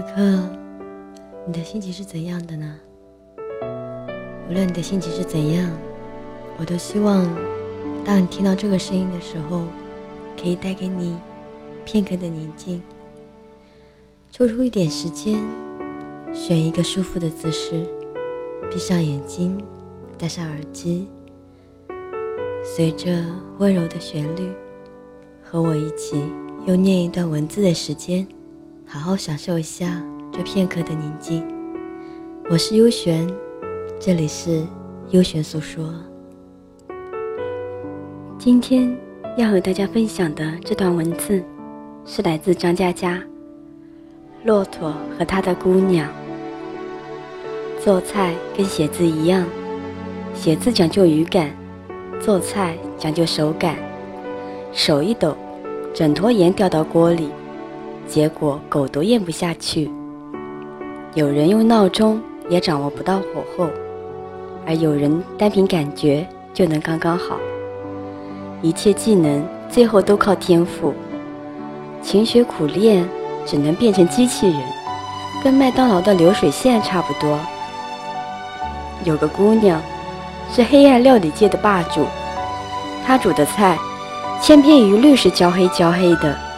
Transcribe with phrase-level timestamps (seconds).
[0.00, 0.48] 此刻，
[1.46, 2.74] 你的心情是怎样的呢？
[4.48, 5.70] 无论你的心情是怎样，
[6.56, 7.22] 我都希望，
[8.02, 9.64] 当你听到这个声音的时候，
[10.40, 11.18] 可以带给你
[11.84, 12.82] 片刻的宁静。
[14.30, 15.38] 抽出一点时间，
[16.32, 17.86] 选一个舒服的姿势，
[18.70, 19.62] 闭上眼睛，
[20.16, 21.08] 戴上耳机，
[22.64, 23.22] 随着
[23.58, 24.50] 温柔的旋律，
[25.42, 26.24] 和我一起
[26.64, 28.26] 用念一段文字的时间。
[28.92, 31.46] 好好享受一下这片刻的宁静。
[32.50, 33.24] 我是优璇，
[34.00, 34.66] 这里是
[35.10, 35.94] 优璇诉说。
[38.36, 38.92] 今天
[39.36, 41.40] 要和大家分享的这段文字，
[42.04, 43.14] 是来自张嘉佳
[44.42, 46.08] 《骆驼和他的姑娘》。
[47.80, 49.46] 做菜跟写字一样，
[50.34, 51.54] 写字讲究语感，
[52.20, 53.76] 做菜讲究手感。
[54.72, 55.36] 手一抖，
[55.94, 57.30] 整坨盐掉到锅里。
[58.10, 59.88] 结果狗都咽不下去。
[61.14, 63.68] 有人用闹钟也掌握不到火候，
[64.66, 67.36] 而有人单凭感觉就能刚刚好。
[68.62, 70.92] 一切技能最后都靠天赋，
[72.02, 73.08] 勤学苦练
[73.46, 74.60] 只能变成机器人，
[75.44, 77.38] 跟麦当劳的流水线差不多。
[79.04, 79.80] 有个姑娘
[80.52, 82.04] 是黑暗料理界的霸主，
[83.06, 83.78] 她煮的菜
[84.42, 86.49] 千篇一律是焦黑焦黑的。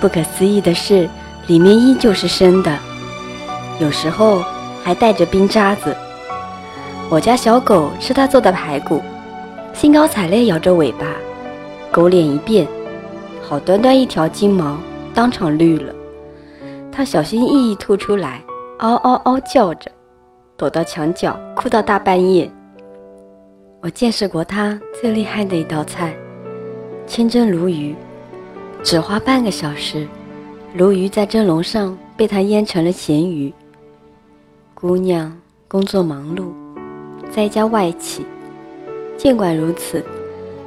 [0.00, 1.08] 不可思议的是，
[1.46, 2.78] 里面依旧是生的，
[3.80, 4.42] 有时候
[4.84, 5.96] 还带着冰渣子。
[7.10, 9.02] 我家小狗吃它做的排骨，
[9.72, 11.06] 兴高采烈摇着尾巴，
[11.90, 12.66] 狗脸一变，
[13.42, 14.78] 好端端一条金毛
[15.14, 15.92] 当场绿了。
[16.92, 18.42] 它小心翼翼吐出来，
[18.78, 19.90] 嗷嗷嗷叫着，
[20.56, 22.50] 躲到墙角哭到大半夜。
[23.80, 26.14] 我见识过它最厉害的一道菜——
[27.06, 27.96] 清蒸鲈鱼。
[28.82, 30.06] 只花半个小时，
[30.74, 33.52] 鲈鱼在蒸笼上被他腌成了咸鱼。
[34.72, 36.52] 姑娘工作忙碌，
[37.30, 38.24] 在家外企，
[39.16, 40.02] 尽管如此，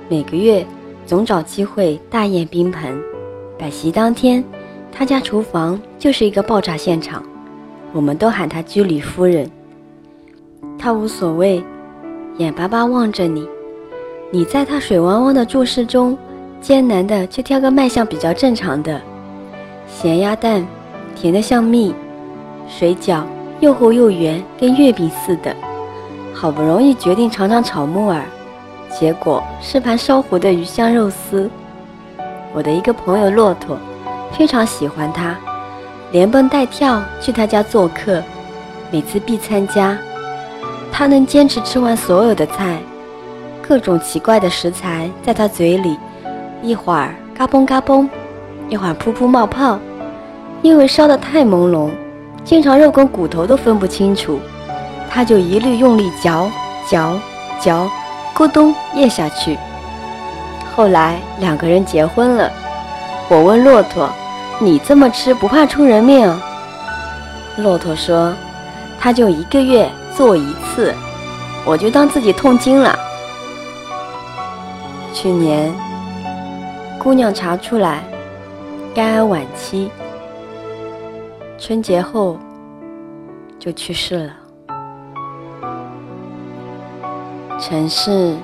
[0.09, 0.66] 每个月
[1.05, 3.01] 总找机会大宴宾朋。
[3.57, 4.44] 摆席当天，
[4.91, 7.23] 他家厨房就是一个爆炸现场，
[7.94, 9.50] 我们都喊他居里夫人。
[10.77, 11.63] 他无所谓，
[12.38, 13.47] 眼巴巴望着你，
[14.31, 16.17] 你在他水汪汪的注视中。
[16.61, 19.01] 艰难的去挑个卖相比较正常的
[19.88, 20.66] 咸鸭蛋，
[21.16, 21.91] 甜的像蜜；
[22.69, 23.23] 水饺
[23.59, 25.53] 又厚又圆，跟月饼似的。
[26.33, 28.23] 好不容易决定尝尝炒木耳，
[28.89, 31.50] 结果是盘烧糊的鱼香肉丝。
[32.53, 33.77] 我的一个朋友骆驼
[34.31, 35.35] 非常喜欢他，
[36.11, 38.21] 连蹦带跳去他家做客，
[38.91, 39.97] 每次必参加。
[40.91, 42.77] 他能坚持吃完所有的菜，
[43.67, 45.97] 各种奇怪的食材在他嘴里。
[46.63, 48.07] 一会儿嘎嘣嘎嘣，
[48.69, 49.79] 一会儿噗噗冒泡，
[50.61, 51.89] 因为烧得太朦胧，
[52.44, 54.39] 经常肉跟骨头都分不清楚，
[55.09, 56.51] 他就一律用力嚼
[56.88, 57.19] 嚼
[57.59, 57.89] 嚼，
[58.35, 59.57] 咕咚咽下去。
[60.75, 62.51] 后来两个人结婚了，
[63.27, 64.07] 我问骆驼
[64.61, 66.31] ：“你这么吃不怕出人命？”
[67.57, 68.33] 骆驼说
[69.01, 70.94] ：“他就一个月做一次，
[71.66, 72.95] 我就当自己痛经了。”
[75.11, 75.73] 去年。
[77.03, 78.03] 姑娘查出来，
[78.94, 79.89] 肝癌晚期，
[81.57, 82.38] 春节后
[83.57, 84.34] 就去世了。
[87.59, 88.35] 城市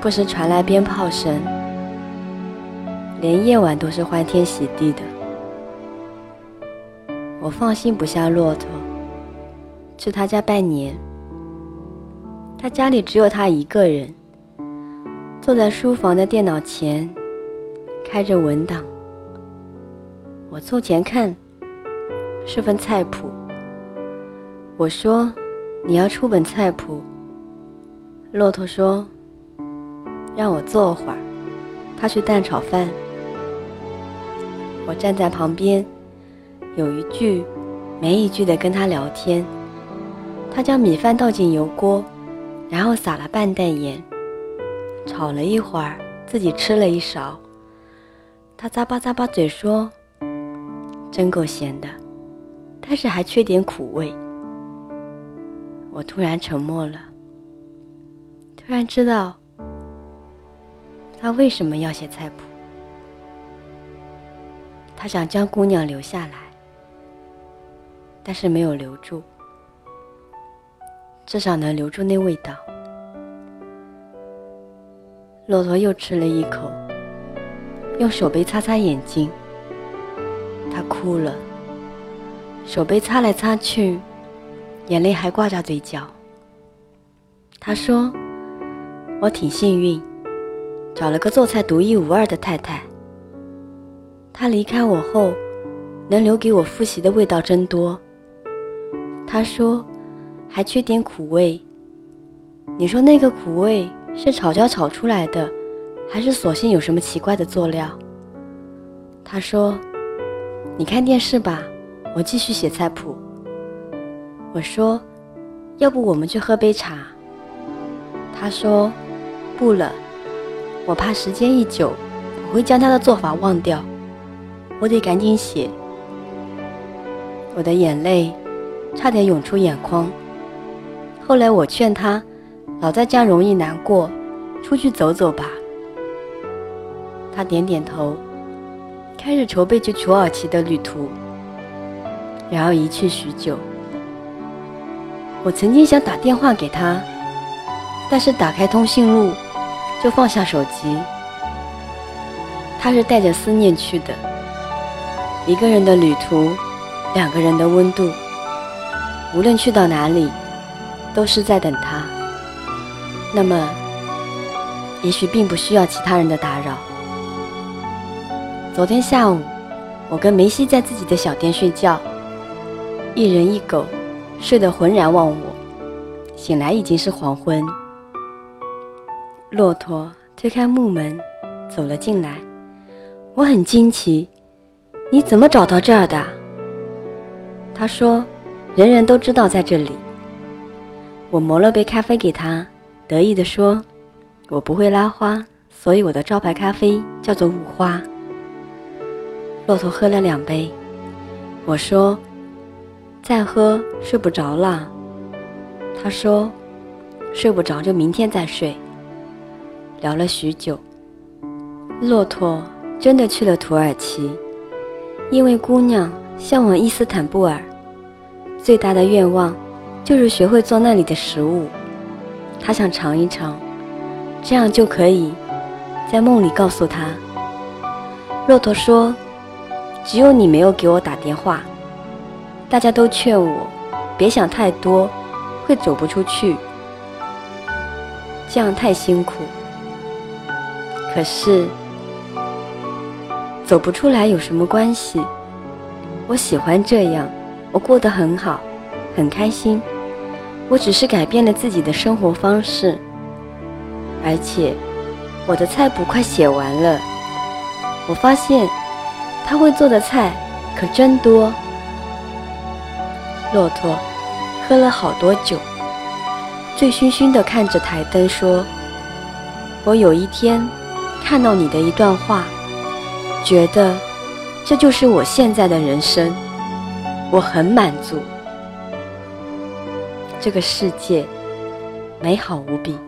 [0.00, 1.40] 不时传来鞭炮声，
[3.20, 5.02] 连夜晚都是欢天喜地的。
[7.40, 8.66] 我放心不下骆驼，
[9.96, 10.98] 去他家拜年。
[12.58, 14.12] 他家里只有他一个人。
[15.42, 17.10] 坐在书房的电脑前，
[18.08, 18.80] 开着文档。
[20.48, 21.34] 我凑前看，
[22.46, 23.28] 是份菜谱。
[24.76, 25.32] 我说
[25.84, 27.02] ：“你要出本菜谱。”
[28.30, 29.04] 骆驼说
[30.36, 31.18] ：“让我坐会儿，
[32.00, 32.88] 他去蛋炒饭。”
[34.86, 35.84] 我站在旁边，
[36.76, 37.42] 有一句
[38.00, 39.44] 没一句的跟他聊天。
[40.54, 42.04] 他将米饭倒进油锅，
[42.70, 44.00] 然后撒了半袋盐。
[45.06, 47.38] 炒了一会儿，自己吃了一勺。
[48.56, 49.90] 他咂巴咂巴嘴说
[51.10, 51.88] ：“真够咸的，
[52.80, 54.14] 但是还缺点苦味。”
[55.90, 56.98] 我突然沉默了，
[58.56, 59.36] 突然知道
[61.20, 62.36] 他为什么要写菜谱。
[64.96, 66.34] 他想将姑娘留下来，
[68.22, 69.20] 但是没有留住，
[71.26, 72.54] 至少能留住那味道。
[75.52, 76.72] 骆驼又吃了一口，
[77.98, 79.28] 用手背擦擦眼睛。
[80.72, 81.34] 他哭了，
[82.64, 83.98] 手背擦来擦去，
[84.88, 86.08] 眼泪还挂在嘴角。
[87.60, 88.10] 他说
[89.20, 90.00] ：“我挺幸运，
[90.94, 92.80] 找了个做菜独一无二的太太。
[94.32, 95.34] 他离开我后，
[96.08, 98.00] 能留给我复习的味道真多。”
[99.28, 99.84] 他说
[100.48, 101.60] ：“还缺点苦味。
[102.78, 105.50] 你说那个苦味是炒焦炒出来的，
[106.10, 107.88] 还是索性有什么奇怪的佐料？”
[109.24, 109.78] 他说
[110.76, 111.62] ：“你看电视吧。”
[112.14, 113.16] 我继续写菜谱。
[114.52, 115.00] 我说
[115.78, 116.98] ：“要不我们去喝杯茶？”
[118.38, 118.92] 他说
[119.56, 119.90] ：“不了，
[120.84, 121.94] 我怕时间一久，
[122.50, 123.82] 我会将他的做法忘掉。
[124.78, 125.70] 我得赶紧写。”
[127.56, 128.30] 我的眼泪
[128.94, 130.10] 差点涌出眼眶。
[131.26, 132.22] 后来我劝他
[132.82, 134.10] ：“老在家容易难过，
[134.60, 135.44] 出去走走吧。”
[137.32, 138.16] 他点点头，
[139.16, 141.08] 开始筹备去土耳其的旅途。
[142.50, 143.56] 然而一去许久，
[145.44, 147.00] 我曾经想打电话给他，
[148.10, 149.32] 但是打开通讯录
[150.02, 150.98] 就放下手机。
[152.80, 154.12] 他是带着思念去的，
[155.46, 156.50] 一个人的旅途，
[157.14, 158.10] 两个人的温度。
[159.36, 160.28] 无论去到哪里，
[161.14, 162.02] 都是在等他。
[163.34, 163.68] 那么，
[165.02, 166.76] 也许并不需要其他人的打扰。
[168.74, 169.40] 昨天下午，
[170.10, 171.98] 我跟梅西在自己的小店睡觉。
[173.14, 173.84] 一人一狗
[174.40, 175.36] 睡得浑然忘我，
[176.36, 177.62] 醒来已经是黄昏。
[179.50, 181.18] 骆驼推开木门，
[181.74, 182.36] 走了进来。
[183.34, 184.28] 我很惊奇，
[185.10, 186.22] 你怎么找到这儿的？
[187.74, 188.22] 他说
[188.76, 189.92] ：“人人都知道在这里。”
[191.30, 192.66] 我磨了杯咖啡给他，
[193.12, 193.78] 得意地说
[194.48, 198.00] ：“我不会拉花，所以我的招牌咖啡叫做五花。”
[199.68, 200.72] 骆驼喝了两杯，
[201.66, 202.18] 我说。
[203.22, 204.90] 再喝睡不着了，
[206.02, 206.50] 他说
[207.34, 208.74] ：“睡不着就明天再睡。”
[210.00, 210.76] 聊了许久，
[212.00, 212.62] 骆驼
[212.98, 214.28] 真的去了土耳其，
[215.30, 217.62] 因为姑娘向往伊斯坦布尔，
[218.58, 219.54] 最大的愿望
[220.02, 221.66] 就是学会做那里的食物，
[222.64, 223.58] 他想尝一尝，
[224.42, 225.34] 这样就可以
[226.10, 227.08] 在梦里告诉他。
[228.46, 229.14] 骆驼说
[230.04, 231.60] ：“只有你没有给我打电话。”
[232.70, 233.66] 大家都劝我
[234.16, 235.10] 别想太多，
[235.66, 236.56] 会走不出去，
[238.48, 239.34] 这样太辛苦。
[241.14, 241.66] 可是
[243.66, 245.20] 走不出来有什么关系？
[246.26, 247.28] 我喜欢这样，
[247.70, 248.60] 我过得很好，
[249.14, 249.82] 很开心。
[250.72, 252.98] 我只是改变了自己的生活方式，
[254.24, 254.72] 而且
[255.46, 256.98] 我的菜谱快写完了。
[258.08, 258.66] 我发现
[259.46, 260.32] 他会做的菜
[260.74, 261.52] 可真多。
[263.52, 263.98] 骆驼
[264.66, 265.58] 喝了好多酒，
[266.74, 268.64] 醉醺醺的看着台灯说
[269.84, 270.66] ：“我有一天
[271.22, 272.44] 看到你的一段话，
[273.44, 273.94] 觉得
[274.64, 276.34] 这就是我现在的人生，
[277.30, 278.18] 我很满足。
[280.42, 281.24] 这个世界
[282.20, 282.98] 美好无比，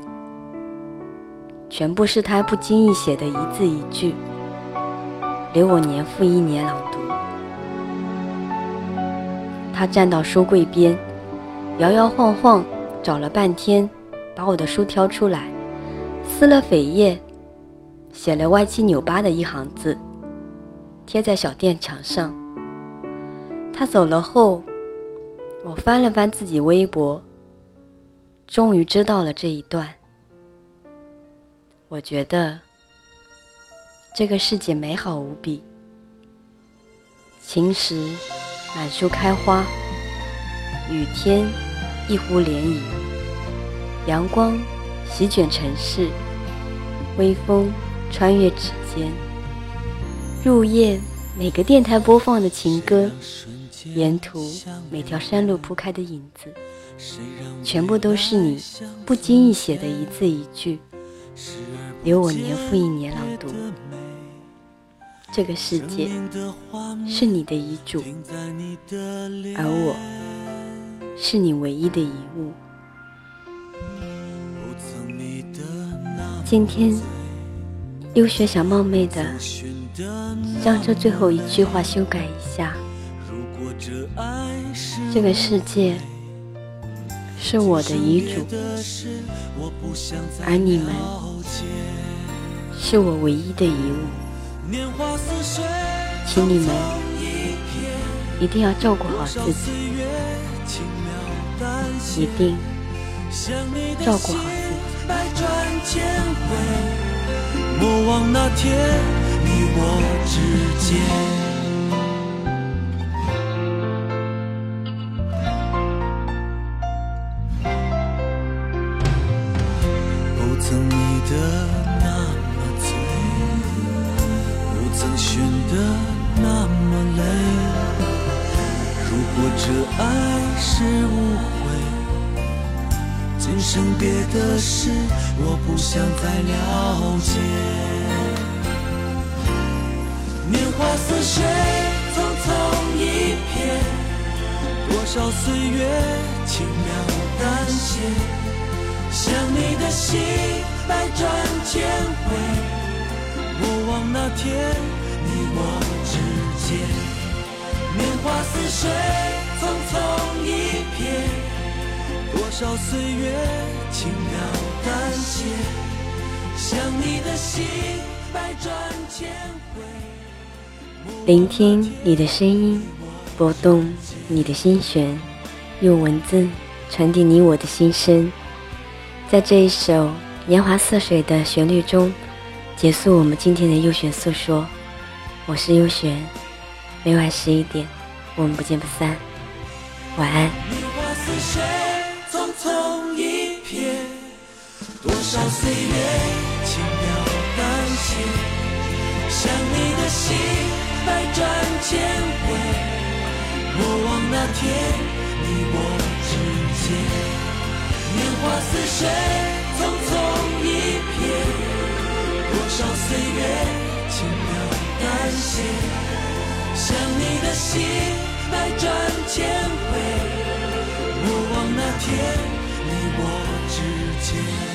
[1.69, 4.15] 全部是他不经意写的一字一句，
[5.53, 6.99] 留我年复一年朗读。”
[9.75, 10.97] 他站到书柜边，
[11.79, 12.65] 摇摇晃晃
[13.03, 13.91] 找了半天，
[14.37, 15.49] 把我的书挑出来，
[16.23, 17.21] 撕了扉页，
[18.13, 19.99] 写了歪七扭八的一行字，
[21.05, 22.33] 贴在小店墙上。
[23.73, 24.63] 他走了后，
[25.67, 27.23] 我翻了翻自己微博，
[28.47, 29.89] 终于知道了这一段。
[31.89, 32.61] 我觉得
[34.15, 35.63] 这个世界美好无比，
[37.43, 37.97] 晴时。
[38.77, 39.65] 满树开花，
[40.91, 41.47] 雨天
[42.09, 42.81] 一湖涟漪，
[44.09, 44.59] 阳光
[45.09, 46.09] 席卷城市，
[47.17, 47.73] 微风
[48.11, 49.13] 穿越指尖，
[50.45, 51.01] 入夜
[51.39, 53.09] 每个电台播放的情歌，
[53.85, 54.51] 沿途
[54.91, 56.53] 每条山路铺开的影子，
[57.63, 58.63] 全部都是你
[59.05, 60.79] 不经意写的一字一句，
[62.03, 63.49] 留我年复一年朗读。
[65.33, 66.09] 这个世界
[67.07, 68.03] 是你的遗嘱，
[69.57, 69.97] 而我
[71.19, 72.53] 是你唯一的遗物。
[76.45, 76.97] 今天，
[78.15, 79.35] 优雪想冒昧的
[80.63, 82.75] 将这最后一句话修改一下：
[85.13, 85.97] 这个世界
[87.41, 88.47] 是我的遗嘱，
[90.45, 90.93] 而你们
[92.79, 94.07] 是我唯一的遗物。
[96.27, 96.69] 请你们
[98.41, 99.71] 一定要照顾好自己，
[102.23, 102.57] 一定
[104.05, 106.01] 照顾好自己。
[107.81, 108.63] 莫忘那天
[109.45, 109.79] 你我
[110.27, 110.35] 之
[110.81, 111.44] 间。
[130.77, 131.71] 是误会，
[133.39, 134.91] 今生别的事
[135.39, 136.53] 我不想再了
[137.23, 137.31] 解。
[140.51, 141.45] 年华似水，
[142.11, 142.45] 匆匆
[142.99, 143.57] 一瞥，
[144.89, 145.79] 多少岁月
[146.45, 146.91] 轻描
[147.39, 148.03] 淡写，
[149.13, 149.23] 想
[149.55, 150.19] 你的心
[150.89, 151.23] 百转
[151.65, 151.87] 千
[152.25, 152.35] 回，
[153.61, 153.63] 莫
[153.93, 154.43] 忘那天
[155.23, 155.59] 你我
[156.11, 156.13] 之
[156.67, 156.69] 间。
[157.97, 158.91] 年华似水。
[159.65, 159.97] 匆匆
[160.45, 160.49] 一
[160.99, 163.33] 瞥，多少岁月
[163.91, 164.39] 轻描
[164.85, 165.47] 淡写，
[166.55, 167.65] 想你的心
[168.31, 168.71] 百转
[169.09, 169.27] 千
[169.75, 169.81] 回。
[171.25, 172.83] 聆听你的声音，
[173.39, 173.91] 拨动
[174.29, 175.19] 你的心弦，
[175.81, 176.47] 用文字
[176.91, 178.31] 传递你我的心声。
[179.31, 180.11] 在这一首
[180.47, 182.13] 年华似水的旋律中，
[182.77, 184.67] 结束我们今天的优选诉说。
[185.47, 186.23] 我是优璇，
[187.03, 187.89] 每晚十一点，
[188.37, 189.17] 我们不见不散。
[190.17, 190.37] 晚安。
[190.71, 191.61] 年华似水，
[192.31, 192.65] 匆匆
[193.17, 193.99] 一瞥，
[195.03, 195.95] 多少岁月
[196.65, 197.03] 轻描
[197.57, 197.61] 淡
[197.99, 198.15] 写，
[199.29, 199.43] 想
[199.73, 200.23] 你的心
[201.05, 201.43] 百转
[201.83, 201.99] 千
[202.47, 202.47] 回，
[203.77, 204.63] 莫忘那天
[205.43, 205.45] 你
[205.75, 205.77] 我
[206.29, 206.33] 之
[206.79, 206.87] 间。
[208.15, 209.03] 年华似水，
[209.79, 210.09] 匆匆
[210.63, 210.65] 一
[211.11, 211.21] 瞥，
[212.53, 213.39] 多少岁月
[214.11, 214.47] 轻描
[215.01, 215.03] 淡
[215.33, 215.53] 写，
[216.77, 216.87] 想
[217.19, 218.24] 你的心。
[218.51, 218.83] 百转
[219.29, 219.35] 千
[219.69, 219.99] 回，
[221.25, 222.09] 莫忘那天
[222.85, 223.21] 你我
[223.71, 223.77] 之
[224.27, 224.74] 间。